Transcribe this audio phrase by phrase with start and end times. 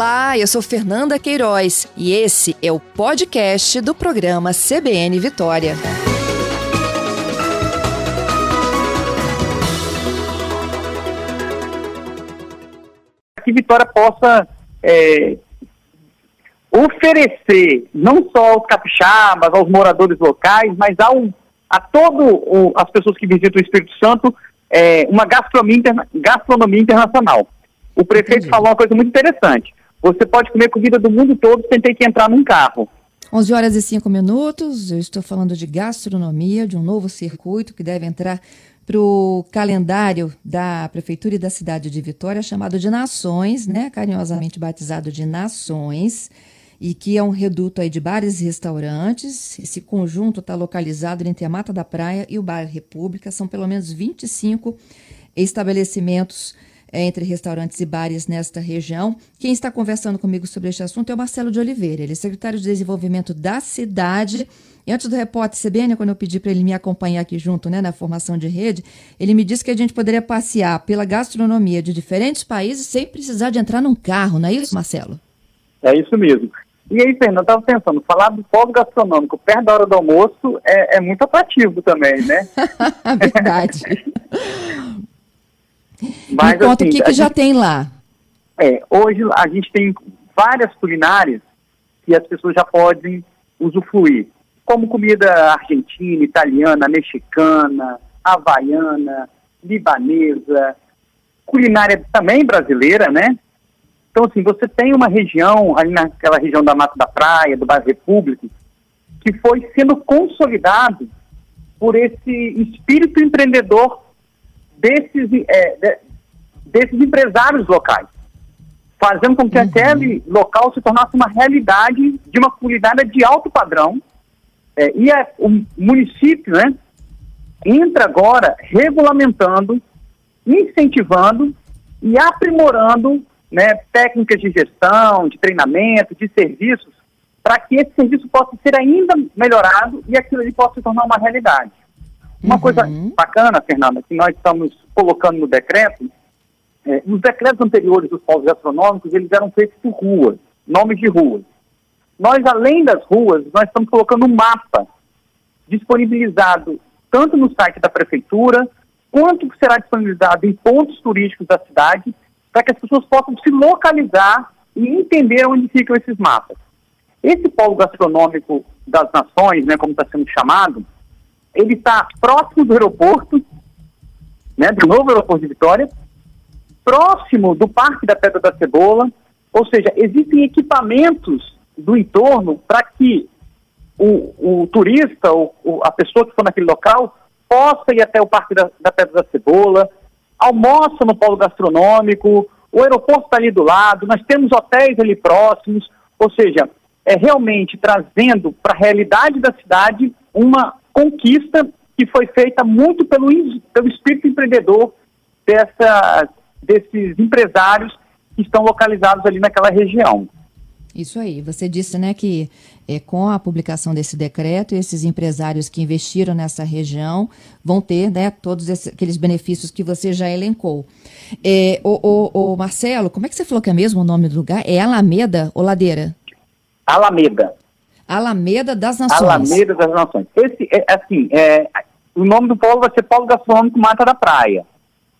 [0.00, 5.74] Olá, eu sou Fernanda Queiroz e esse é o podcast do programa CBN Vitória.
[13.44, 14.48] Que Vitória possa
[14.82, 15.36] é,
[16.72, 21.28] oferecer não só aos capixabas, aos moradores locais, mas ao,
[21.68, 22.26] a todas
[22.74, 24.34] as pessoas que visitam o Espírito Santo
[24.70, 27.46] é, uma gastronomia, interna, gastronomia internacional.
[27.94, 28.48] O prefeito Entendi.
[28.48, 29.78] falou uma coisa muito interessante.
[30.02, 32.88] Você pode comer comida do mundo todo sem ter que entrar num carro.
[33.32, 37.82] 11 horas e 5 minutos, eu estou falando de gastronomia, de um novo circuito que
[37.82, 38.40] deve entrar
[38.84, 43.88] para o calendário da Prefeitura e da cidade de Vitória, chamado de Nações, né?
[43.90, 46.30] carinhosamente batizado de Nações,
[46.80, 49.58] e que é um reduto aí de bares e restaurantes.
[49.60, 53.30] Esse conjunto está localizado entre a Mata da Praia e o Bar República.
[53.30, 54.76] São pelo menos 25
[55.36, 56.54] estabelecimentos
[56.92, 59.16] entre restaurantes e bares nesta região.
[59.38, 62.58] Quem está conversando comigo sobre este assunto é o Marcelo de Oliveira, ele é secretário
[62.58, 64.48] de Desenvolvimento da cidade.
[64.86, 67.80] E antes do repórter CBN, quando eu pedi para ele me acompanhar aqui junto né,
[67.80, 68.82] na formação de rede,
[69.20, 73.50] ele me disse que a gente poderia passear pela gastronomia de diferentes países sem precisar
[73.50, 75.20] de entrar num carro, não é isso, Marcelo?
[75.82, 76.50] É isso mesmo.
[76.90, 80.60] E aí, Fernando, eu estava pensando, falar do polo gastronômico perto da hora do almoço
[80.66, 82.48] é, é muito atrativo também, né?
[83.32, 83.82] Verdade.
[86.30, 87.86] Mas, Me conta assim, o que, que já gente, tem lá.
[88.58, 89.94] É, hoje a gente tem
[90.36, 91.40] várias culinárias
[92.04, 93.24] que as pessoas já podem
[93.58, 94.26] usufruir,
[94.64, 99.28] como comida argentina, italiana, mexicana, havaiana,
[99.62, 100.76] libanesa,
[101.44, 103.38] culinária também brasileira, né?
[104.10, 107.86] Então, assim, você tem uma região, ali naquela região da Mata da Praia, do Bairro
[107.86, 108.46] República,
[109.20, 111.08] que foi sendo consolidado
[111.78, 114.02] por esse espírito empreendedor
[114.80, 115.98] desses, é, de,
[116.66, 118.06] desses empresários locais,
[118.98, 119.64] fazendo com que uhum.
[119.64, 124.00] aquele local se tornasse uma realidade de uma culinária de alto padrão.
[124.76, 126.74] É, e a, o município né,
[127.64, 129.80] entra agora regulamentando,
[130.46, 131.54] incentivando
[132.02, 136.94] e aprimorando né, técnicas de gestão, de treinamento, de serviços,
[137.42, 141.18] para que esse serviço possa ser ainda melhorado e aquilo ali possa se tornar uma
[141.18, 141.72] realidade.
[142.42, 142.60] Uma uhum.
[142.60, 142.82] coisa
[143.14, 146.10] bacana, Fernanda, que nós estamos colocando no decreto,
[146.86, 151.42] é, nos decretos anteriores dos polos gastronômicos, eles eram feitos por ruas, nomes de ruas.
[152.18, 154.86] Nós, além das ruas, nós estamos colocando um mapa
[155.68, 156.80] disponibilizado
[157.10, 158.68] tanto no site da prefeitura,
[159.10, 162.14] quanto será disponibilizado em pontos turísticos da cidade,
[162.52, 166.56] para que as pessoas possam se localizar e entender onde ficam esses mapas.
[167.22, 170.84] Esse polo gastronômico das nações, né, como está sendo chamado,
[171.54, 173.44] ele está próximo do aeroporto,
[174.56, 175.88] né, do novo aeroporto de Vitória,
[176.84, 179.10] próximo do Parque da Pedra da Cebola,
[179.52, 183.28] ou seja, existem equipamentos do entorno para que
[183.98, 187.16] o, o turista, ou, a pessoa que for naquele local,
[187.48, 189.88] possa ir até o Parque da, da Pedra da Cebola,
[190.38, 195.90] almoça no polo gastronômico, o aeroporto está ali do lado, nós temos hotéis ali próximos,
[196.18, 196.68] ou seja,
[197.04, 203.28] é realmente trazendo para a realidade da cidade uma conquista que foi feita muito pelo,
[203.72, 204.94] pelo espírito empreendedor
[205.46, 206.28] dessa,
[206.62, 207.96] desses empresários
[208.36, 210.28] que estão localizados ali naquela região.
[210.94, 211.40] Isso aí.
[211.42, 212.50] Você disse, né, que
[212.88, 217.30] é, com a publicação desse decreto, esses empresários que investiram nessa região
[217.64, 220.84] vão ter, né, todos esses, aqueles benefícios que você já elencou.
[221.44, 224.28] É, o, o, o, Marcelo, como é que você falou que é mesmo o nome
[224.28, 224.62] do lugar?
[224.66, 226.14] É Alameda ou Ladeira?
[226.86, 227.54] Alameda.
[228.10, 229.22] Alameda das Nações.
[229.22, 230.26] Alameda das Nações.
[230.34, 231.68] Esse, é, assim, é,
[232.12, 234.66] o nome do polo vai ser Polo Gastronômico Mata da Praia.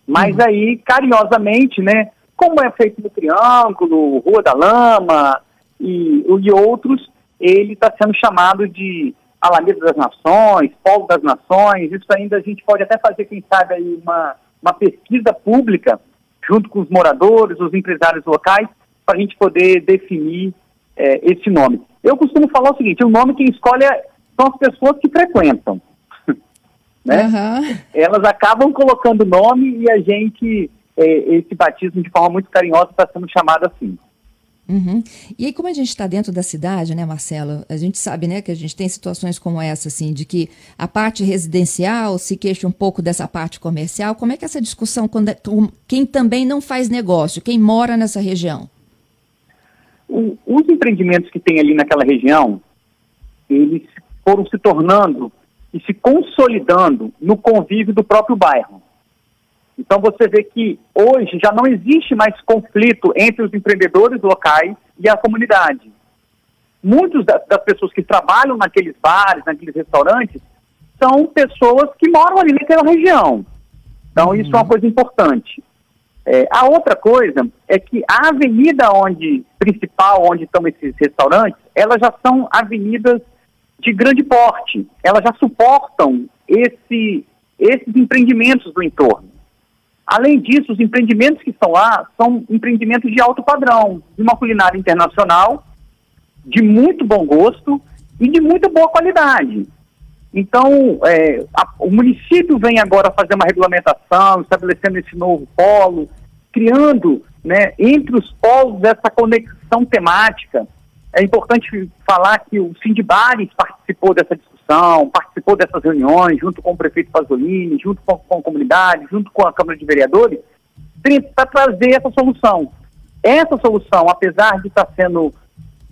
[0.06, 0.44] Mas uhum.
[0.44, 5.40] aí, carinhosamente, né, como é feito no Triângulo, Rua da Lama,
[5.78, 7.08] e, e outros,
[7.38, 11.92] ele está sendo chamado de Alameda das Nações, Polo das Nações.
[11.92, 16.00] Isso ainda a gente pode até fazer, quem sabe, aí uma, uma pesquisa pública
[16.44, 18.68] junto com os moradores, os empresários locais,
[19.06, 20.52] para a gente poder definir
[20.96, 21.80] é, esse nome.
[22.02, 24.06] Eu costumo falar o seguinte: o nome quem escolhe é,
[24.38, 25.80] são as pessoas que frequentam.
[27.04, 27.26] né?
[27.26, 27.78] Uhum.
[27.94, 33.08] Elas acabam colocando nome e a gente, é, esse batismo de forma muito carinhosa está
[33.12, 33.98] sendo chamado assim.
[34.70, 35.02] Uhum.
[35.36, 37.64] E aí, como a gente está dentro da cidade, né, Marcelo?
[37.68, 40.48] A gente sabe, né, que a gente tem situações como essa, assim, de que
[40.78, 44.14] a parte residencial se queixa um pouco dessa parte comercial.
[44.14, 45.24] Como é que é essa discussão com
[45.88, 48.70] quem também não faz negócio, quem mora nessa região?
[50.10, 52.60] O, os empreendimentos que tem ali naquela região,
[53.48, 53.82] eles
[54.24, 55.32] foram se tornando
[55.72, 58.82] e se consolidando no convívio do próprio bairro.
[59.78, 65.08] Então você vê que hoje já não existe mais conflito entre os empreendedores locais e
[65.08, 65.90] a comunidade.
[66.82, 70.42] Muitas das, pessoas que trabalham naqueles bares, naqueles restaurantes,
[71.02, 73.44] são pessoas que moram ali naquela região.
[74.12, 74.34] Então uhum.
[74.34, 75.62] isso é uma coisa importante.
[76.24, 81.98] É, a outra coisa é que a avenida onde principal, onde estão esses restaurantes, elas
[82.00, 83.20] já são avenidas
[83.78, 84.86] de grande porte.
[85.02, 87.24] Elas já suportam esse,
[87.58, 89.28] esses empreendimentos do entorno.
[90.06, 94.76] Além disso, os empreendimentos que estão lá são empreendimentos de alto padrão, de uma culinária
[94.76, 95.64] internacional,
[96.44, 97.80] de muito bom gosto
[98.18, 99.66] e de muita boa qualidade.
[100.32, 106.08] Então, é, a, o município vem agora fazer uma regulamentação, estabelecendo esse novo polo,
[106.52, 110.66] criando né, entre os polos essa conexão temática.
[111.12, 114.50] É importante falar que o Sindibares participou dessa discussão
[115.08, 119.46] participou dessas reuniões, junto com o prefeito Pasolini, junto com, com a comunidade, junto com
[119.46, 120.38] a Câmara de Vereadores,
[121.34, 122.70] para trazer essa solução.
[123.22, 125.32] Essa solução, apesar de estar tá sendo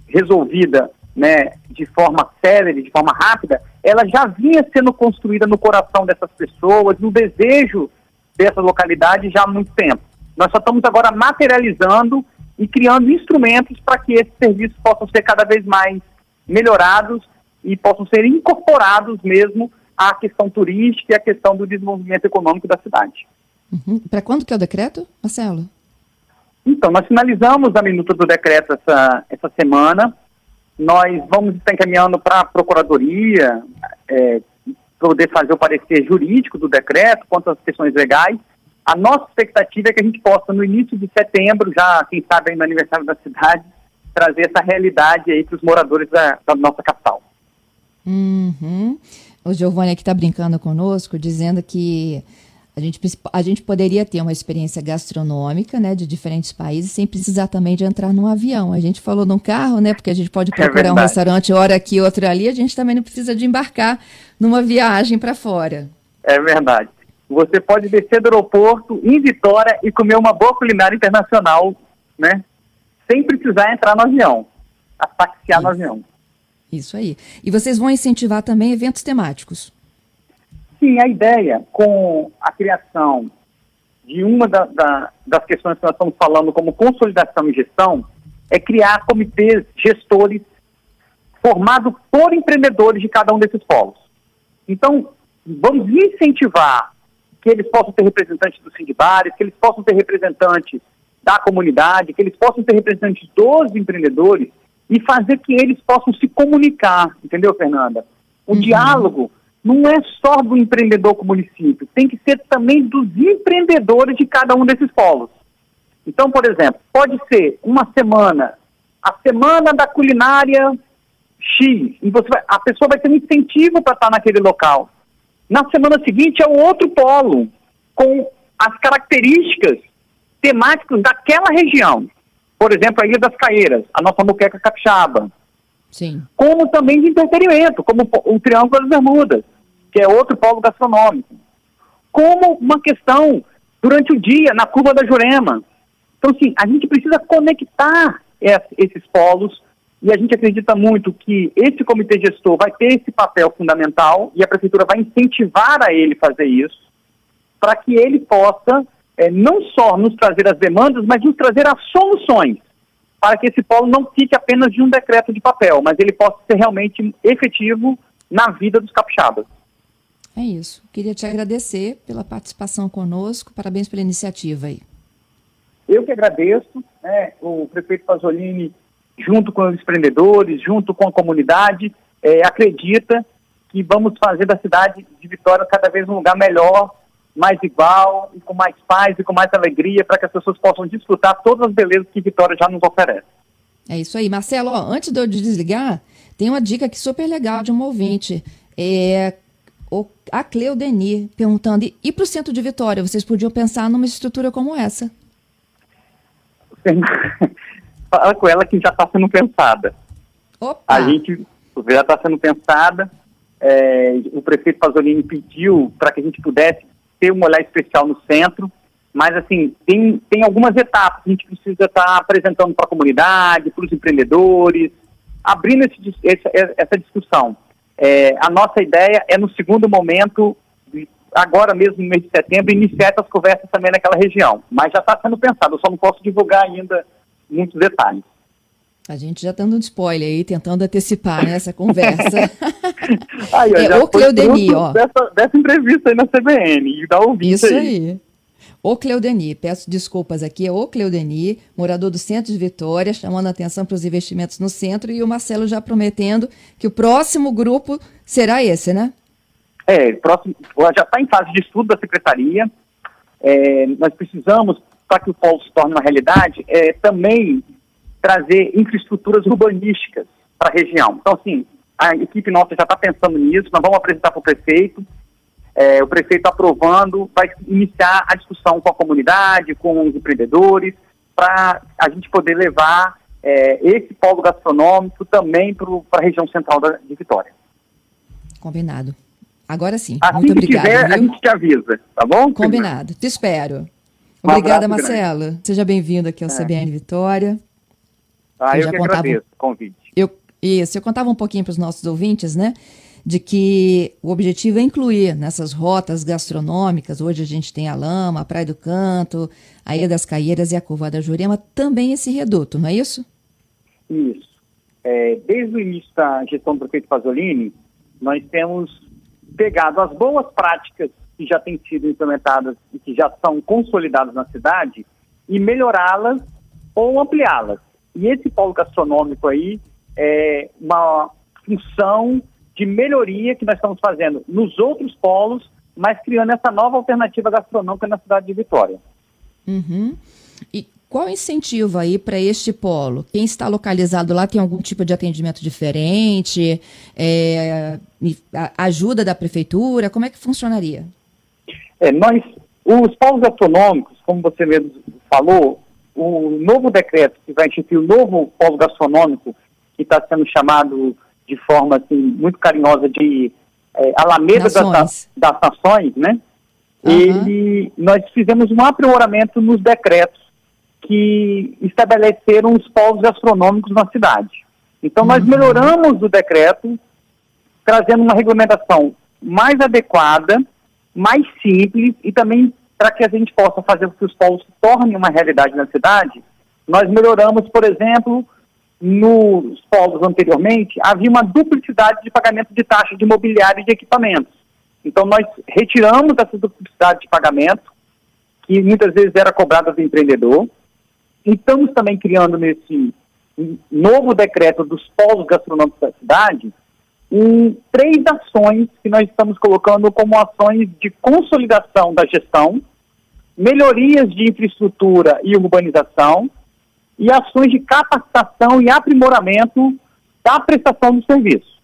[0.07, 6.07] resolvida né, de forma célere, de forma rápida, ela já vinha sendo construída no coração
[6.07, 7.91] dessas pessoas, no desejo
[8.37, 10.01] dessa localidade já há muito tempo.
[10.37, 12.25] Nós só estamos agora materializando
[12.57, 16.01] e criando instrumentos para que esses serviços possam ser cada vez mais
[16.47, 17.29] melhorados
[17.65, 22.79] e possam ser incorporados mesmo à questão turística e à questão do desenvolvimento econômico da
[22.79, 23.27] cidade.
[23.73, 23.99] Uhum.
[24.09, 25.69] Para quando que é o decreto, Marcelo?
[26.65, 30.17] Então, nós finalizamos a minuta do decreto essa, essa semana.
[30.79, 33.63] Nós vamos estar encaminhando para a Procuradoria
[34.09, 34.41] é,
[34.99, 38.39] poder fazer o parecer jurídico do decreto quanto às questões legais.
[38.85, 42.55] A nossa expectativa é que a gente possa, no início de setembro, já, quem sabe,
[42.55, 43.65] no aniversário da cidade,
[44.15, 47.23] trazer essa realidade aí para os moradores da, da nossa capital.
[48.07, 48.99] Uhum.
[49.45, 52.25] O Giovanni aqui está brincando conosco, dizendo que
[52.79, 53.01] a gente,
[53.33, 57.83] a gente poderia ter uma experiência gastronômica, né, de diferentes países, sem precisar também de
[57.83, 58.73] entrar num avião.
[58.73, 61.53] A gente falou num carro, né, porque a gente pode é procurar é um restaurante
[61.53, 63.99] hora aqui, outra ali, a gente também não precisa de embarcar
[64.39, 65.89] numa viagem para fora.
[66.23, 66.89] É verdade.
[67.29, 71.75] Você pode descer do aeroporto em Vitória e comer uma boa culinária internacional,
[72.17, 72.45] né,
[73.11, 74.47] sem precisar entrar no avião,
[75.17, 76.05] taxiar no avião.
[76.71, 77.17] Isso aí.
[77.43, 79.73] E vocês vão incentivar também eventos temáticos?
[80.79, 83.31] Sim, a ideia com a criação
[84.05, 88.05] de uma da, da, das questões que nós estamos falando como consolidação e gestão
[88.51, 90.41] é criar comitês gestores
[91.43, 93.99] formados por empreendedores de cada um desses polos.
[94.67, 95.11] Então,
[95.47, 96.93] vamos incentivar
[97.43, 100.81] que eles possam ter representantes dos sindicatos, que eles possam ter representantes
[101.23, 104.49] da comunidade, que eles possam ter representantes dos empreendedores
[104.89, 108.05] e fazer que eles possam se comunicar, entendeu, Fernanda?
[108.47, 108.61] O uhum.
[108.61, 109.31] diálogo
[109.63, 114.27] não é só do empreendedor com o município, tem que ser também dos empreendedores de
[114.27, 115.31] cada um desses polos.
[116.07, 118.55] Então, por exemplo, pode ser uma semana,
[119.03, 120.73] a semana da culinária
[121.39, 124.89] X, e você vai, a pessoa vai ter um incentivo para estar naquele local.
[125.49, 127.49] Na semana seguinte é o outro polo,
[127.95, 129.79] com as características
[130.41, 132.09] temáticas daquela região
[132.59, 135.31] por exemplo, a Ilha das Caeiras, a nossa moqueca capixaba.
[135.91, 136.23] Sim.
[136.37, 139.45] Como também de entretenimento, como o Triângulo das Bermudas,
[139.93, 141.35] que é outro polo gastronômico.
[142.13, 143.45] Como uma questão
[143.83, 145.63] durante o dia, na curva da Jurema.
[146.19, 149.63] Então, sim, a gente precisa conectar esses polos
[150.03, 154.45] e a gente acredita muito que esse comitê gestor vai ter esse papel fundamental e
[154.45, 156.79] a prefeitura vai incentivar a ele fazer isso,
[157.59, 158.87] para que ele possa
[159.17, 162.59] é, não só nos trazer as demandas, mas nos trazer as soluções,
[163.21, 166.37] para que esse polo não fique apenas de um decreto de papel, mas ele possa
[166.47, 167.99] ser realmente efetivo
[168.31, 169.47] na vida dos capixabas.
[170.37, 170.85] É isso.
[170.93, 173.53] Queria te agradecer pela participação conosco.
[173.53, 174.81] Parabéns pela iniciativa aí.
[175.89, 176.85] Eu que agradeço.
[177.03, 178.73] Né, o prefeito Pasolini,
[179.19, 183.27] junto com os empreendedores, junto com a comunidade, é, acredita
[183.71, 186.95] que vamos fazer da cidade de Vitória cada vez um lugar melhor
[187.39, 190.87] mais igual, e com mais paz e com mais alegria, para que as pessoas possam
[190.87, 193.27] desfrutar todas as belezas que Vitória já nos oferece.
[193.89, 194.29] É isso aí.
[194.29, 196.03] Marcelo, ó, antes de eu desligar,
[196.37, 198.45] tem uma dica aqui super legal de um ouvinte.
[198.77, 199.35] É,
[199.91, 204.05] o, a Cleo Denis perguntando, e para o centro de Vitória, vocês podiam pensar numa
[204.05, 205.11] estrutura como essa?
[208.11, 209.95] Fala com ela que já está sendo pensada.
[210.61, 210.83] Opa.
[210.89, 211.47] A gente
[211.89, 213.11] já está sendo pensada.
[213.61, 216.85] É, o prefeito Pasolini pediu para que a gente pudesse
[217.19, 218.71] ter um olhar especial no centro,
[219.13, 222.89] mas assim, tem, tem algumas etapas que a gente precisa estar tá apresentando para a
[222.89, 224.93] comunidade, para os empreendedores,
[225.43, 227.57] abrindo esse, essa, essa discussão.
[227.97, 230.57] É, a nossa ideia é, no segundo momento,
[231.35, 234.63] agora mesmo no mês de setembro, iniciar essas conversas também naquela região.
[234.71, 237.05] Mas já está sendo pensado, eu só não posso divulgar ainda
[237.51, 238.23] muitos detalhes.
[239.09, 242.51] A gente já está dando um spoiler aí, tentando antecipar né, essa conversa.
[243.53, 244.93] aí, é, o Cleudeni, ó.
[244.93, 247.77] Dessa, dessa entrevista aí na CBN, e da ouvinte Isso aí.
[247.77, 248.21] aí.
[248.83, 253.51] O Cleudeni, peço desculpas aqui, é o Cleudeni, morador do centro de Vitória, chamando a
[253.51, 257.99] atenção para os investimentos no centro, e o Marcelo já prometendo que o próximo grupo
[258.25, 259.13] será esse, né?
[259.87, 260.55] É, próximo,
[260.97, 262.71] já está em fase de estudo da secretaria.
[263.41, 267.65] É, nós precisamos, para que o polo se torne uma realidade, é, também
[268.21, 270.27] trazer infraestruturas urbanísticas
[270.59, 271.19] para a região.
[271.21, 271.67] Então, assim,
[271.99, 275.05] a equipe nossa já está pensando nisso, nós vamos apresentar para o prefeito,
[275.75, 280.95] é, o prefeito aprovando, vai iniciar a discussão com a comunidade, com os empreendedores,
[281.35, 286.99] para a gente poder levar é, esse polo gastronômico também para a região central da,
[286.99, 287.53] de Vitória.
[288.61, 289.15] Combinado.
[289.69, 290.19] Agora sim.
[290.21, 290.89] Assim Muito obrigada.
[290.89, 292.53] Tiver, a gente te avisa, tá bom?
[292.53, 293.15] Combinado.
[293.15, 293.89] Te espero.
[294.43, 295.41] Um Obrigada, Marcelo.
[295.41, 295.61] Grande.
[295.65, 296.55] Seja bem-vindo aqui ao é.
[296.55, 297.59] CBN Vitória.
[298.59, 299.19] Ah, eu, eu já contava...
[299.21, 300.13] agradeço o convite.
[300.17, 300.31] Eu,
[300.63, 302.75] isso, eu contava um pouquinho para os nossos ouvintes, né?
[303.25, 308.41] De que o objetivo é incluir nessas rotas gastronômicas, hoje a gente tem a Lama,
[308.41, 309.51] a Praia do Canto,
[309.85, 313.25] a Ilha das Caieiras e a Curva da Jurema, também esse reduto, não é isso?
[314.09, 314.49] Isso.
[315.05, 317.73] É, desde o início da gestão do prefeito Pasolini,
[318.21, 318.91] nós temos
[319.57, 324.45] pegado as boas práticas que já têm sido implementadas e que já são consolidadas na
[324.47, 325.07] cidade
[325.49, 326.43] e melhorá-las
[326.95, 327.79] ou ampliá-las.
[328.15, 329.81] E esse polo gastronômico aí
[330.19, 331.31] é uma
[331.65, 332.43] função
[332.77, 338.07] de melhoria que nós estamos fazendo nos outros polos, mas criando essa nova alternativa gastronômica
[338.09, 338.99] na cidade de Vitória.
[339.67, 340.17] Uhum.
[340.73, 343.25] E qual o incentivo aí para este polo?
[343.33, 346.81] Quem está localizado lá tem algum tipo de atendimento diferente?
[347.17, 347.99] É,
[348.77, 350.11] ajuda da prefeitura?
[350.11, 351.05] Como é que funcionaria?
[352.01, 352.43] É, nós,
[352.85, 354.91] os polos gastronômicos, como você mesmo
[355.29, 355.81] falou,
[356.15, 359.55] o novo decreto que vai instituir o novo polo gastronômico,
[359.99, 361.15] que está sendo chamado
[361.47, 363.51] de forma assim, muito carinhosa de
[363.97, 366.39] é, Alameda das, das Nações, né?
[367.03, 367.13] Uhum.
[367.13, 370.41] Ele, nós fizemos um aprimoramento nos decretos
[371.03, 374.65] que estabeleceram os polos gastronômicos na cidade.
[375.03, 375.51] Então, nós uhum.
[375.51, 376.99] melhoramos o decreto,
[377.85, 380.59] trazendo uma regulamentação mais adequada,
[381.15, 384.73] mais simples e também para que a gente possa fazer com que os polos se
[384.81, 386.43] tornem uma realidade na cidade.
[386.87, 388.45] Nós melhoramos, por exemplo,
[389.01, 394.53] nos polos anteriormente, havia uma duplicidade de pagamento de taxa de imobiliário e de equipamentos.
[395.05, 397.93] Então, nós retiramos essa duplicidade de pagamento,
[398.67, 400.69] que muitas vezes era cobrada do empreendedor,
[401.45, 403.15] estamos também criando nesse
[403.91, 406.73] novo decreto dos polos gastronômicos da cidade
[407.93, 412.81] três ações que nós estamos colocando como ações de consolidação da gestão,
[413.57, 416.51] melhorias de infraestrutura e urbanização
[417.19, 419.99] e ações de capacitação e aprimoramento
[420.45, 421.79] da prestação do serviço.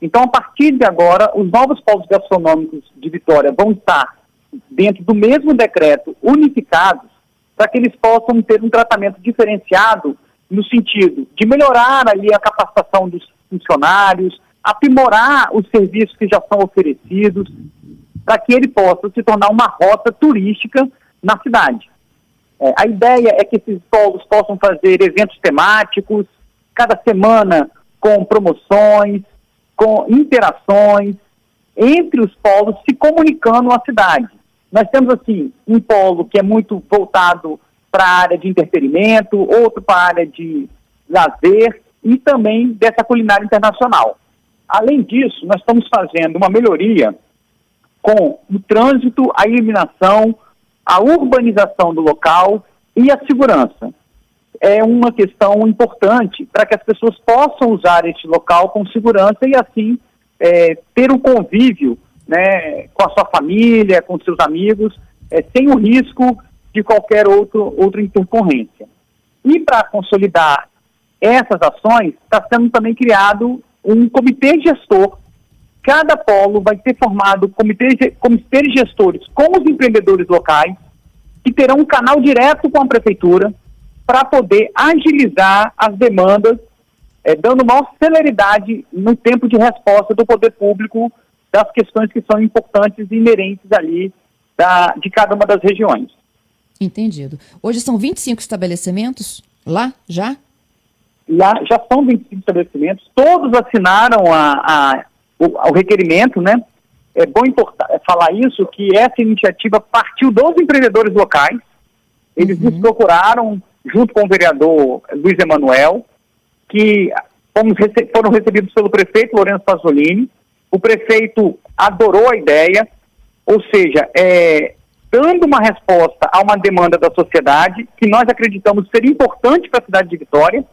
[0.00, 4.16] Então, a partir de agora, os novos polos gastronômicos de Vitória vão estar
[4.70, 7.08] dentro do mesmo decreto, unificados,
[7.56, 10.16] para que eles possam ter um tratamento diferenciado
[10.50, 16.64] no sentido de melhorar ali a capacitação dos funcionários, aprimorar os serviços que já são
[16.64, 17.48] oferecidos,
[18.24, 20.88] para que ele possa se tornar uma rota turística
[21.22, 21.91] na cidade.
[22.62, 26.26] É, a ideia é que esses polos possam fazer eventos temáticos,
[26.72, 29.22] cada semana com promoções,
[29.74, 31.16] com interações
[31.76, 34.28] entre os polos, se comunicando a cidade.
[34.70, 37.58] Nós temos, assim, um polo que é muito voltado
[37.90, 40.68] para a área de entretenimento, outro para a área de
[41.10, 44.16] lazer e também dessa culinária internacional.
[44.68, 47.12] Além disso, nós estamos fazendo uma melhoria
[48.00, 50.34] com o trânsito, a iluminação,
[50.84, 52.64] a urbanização do local
[52.96, 53.92] e a segurança.
[54.60, 59.56] É uma questão importante para que as pessoas possam usar este local com segurança e
[59.56, 59.98] assim
[60.38, 64.98] é, ter um convívio né, com a sua família, com seus amigos,
[65.30, 66.38] é, sem o risco
[66.72, 68.86] de qualquer outro, outra intercorrência.
[69.44, 70.68] E para consolidar
[71.20, 75.18] essas ações, está sendo também criado um comitê gestor.
[75.82, 80.74] Cada polo vai ter formado comitês, comitês gestores com os empreendedores locais,
[81.44, 83.52] que terão um canal direto com a prefeitura
[84.06, 86.58] para poder agilizar as demandas,
[87.24, 91.10] é, dando maior celeridade no tempo de resposta do poder público
[91.50, 94.12] das questões que são importantes e inerentes ali
[94.56, 96.10] da, de cada uma das regiões.
[96.80, 97.38] Entendido.
[97.62, 100.36] Hoje são 25 estabelecimentos lá, já?
[101.28, 105.04] Lá já são 25 estabelecimentos, todos assinaram a, a
[105.46, 106.62] o, o, requerimento, né?
[107.14, 107.42] é bom
[107.90, 111.58] é falar isso, que essa iniciativa partiu dos empreendedores locais.
[112.36, 112.70] Eles uhum.
[112.70, 116.06] nos procuraram, junto com o vereador Luiz Emanuel,
[116.68, 117.12] que
[117.54, 120.30] fomos rece foram recebidos pelo prefeito Lourenço Pasolini.
[120.70, 122.88] O prefeito adorou a ideia,
[123.44, 124.74] ou seja, é,
[125.10, 129.84] dando uma resposta a uma demanda da sociedade que nós acreditamos ser importante para a
[129.84, 130.64] cidade de Vitória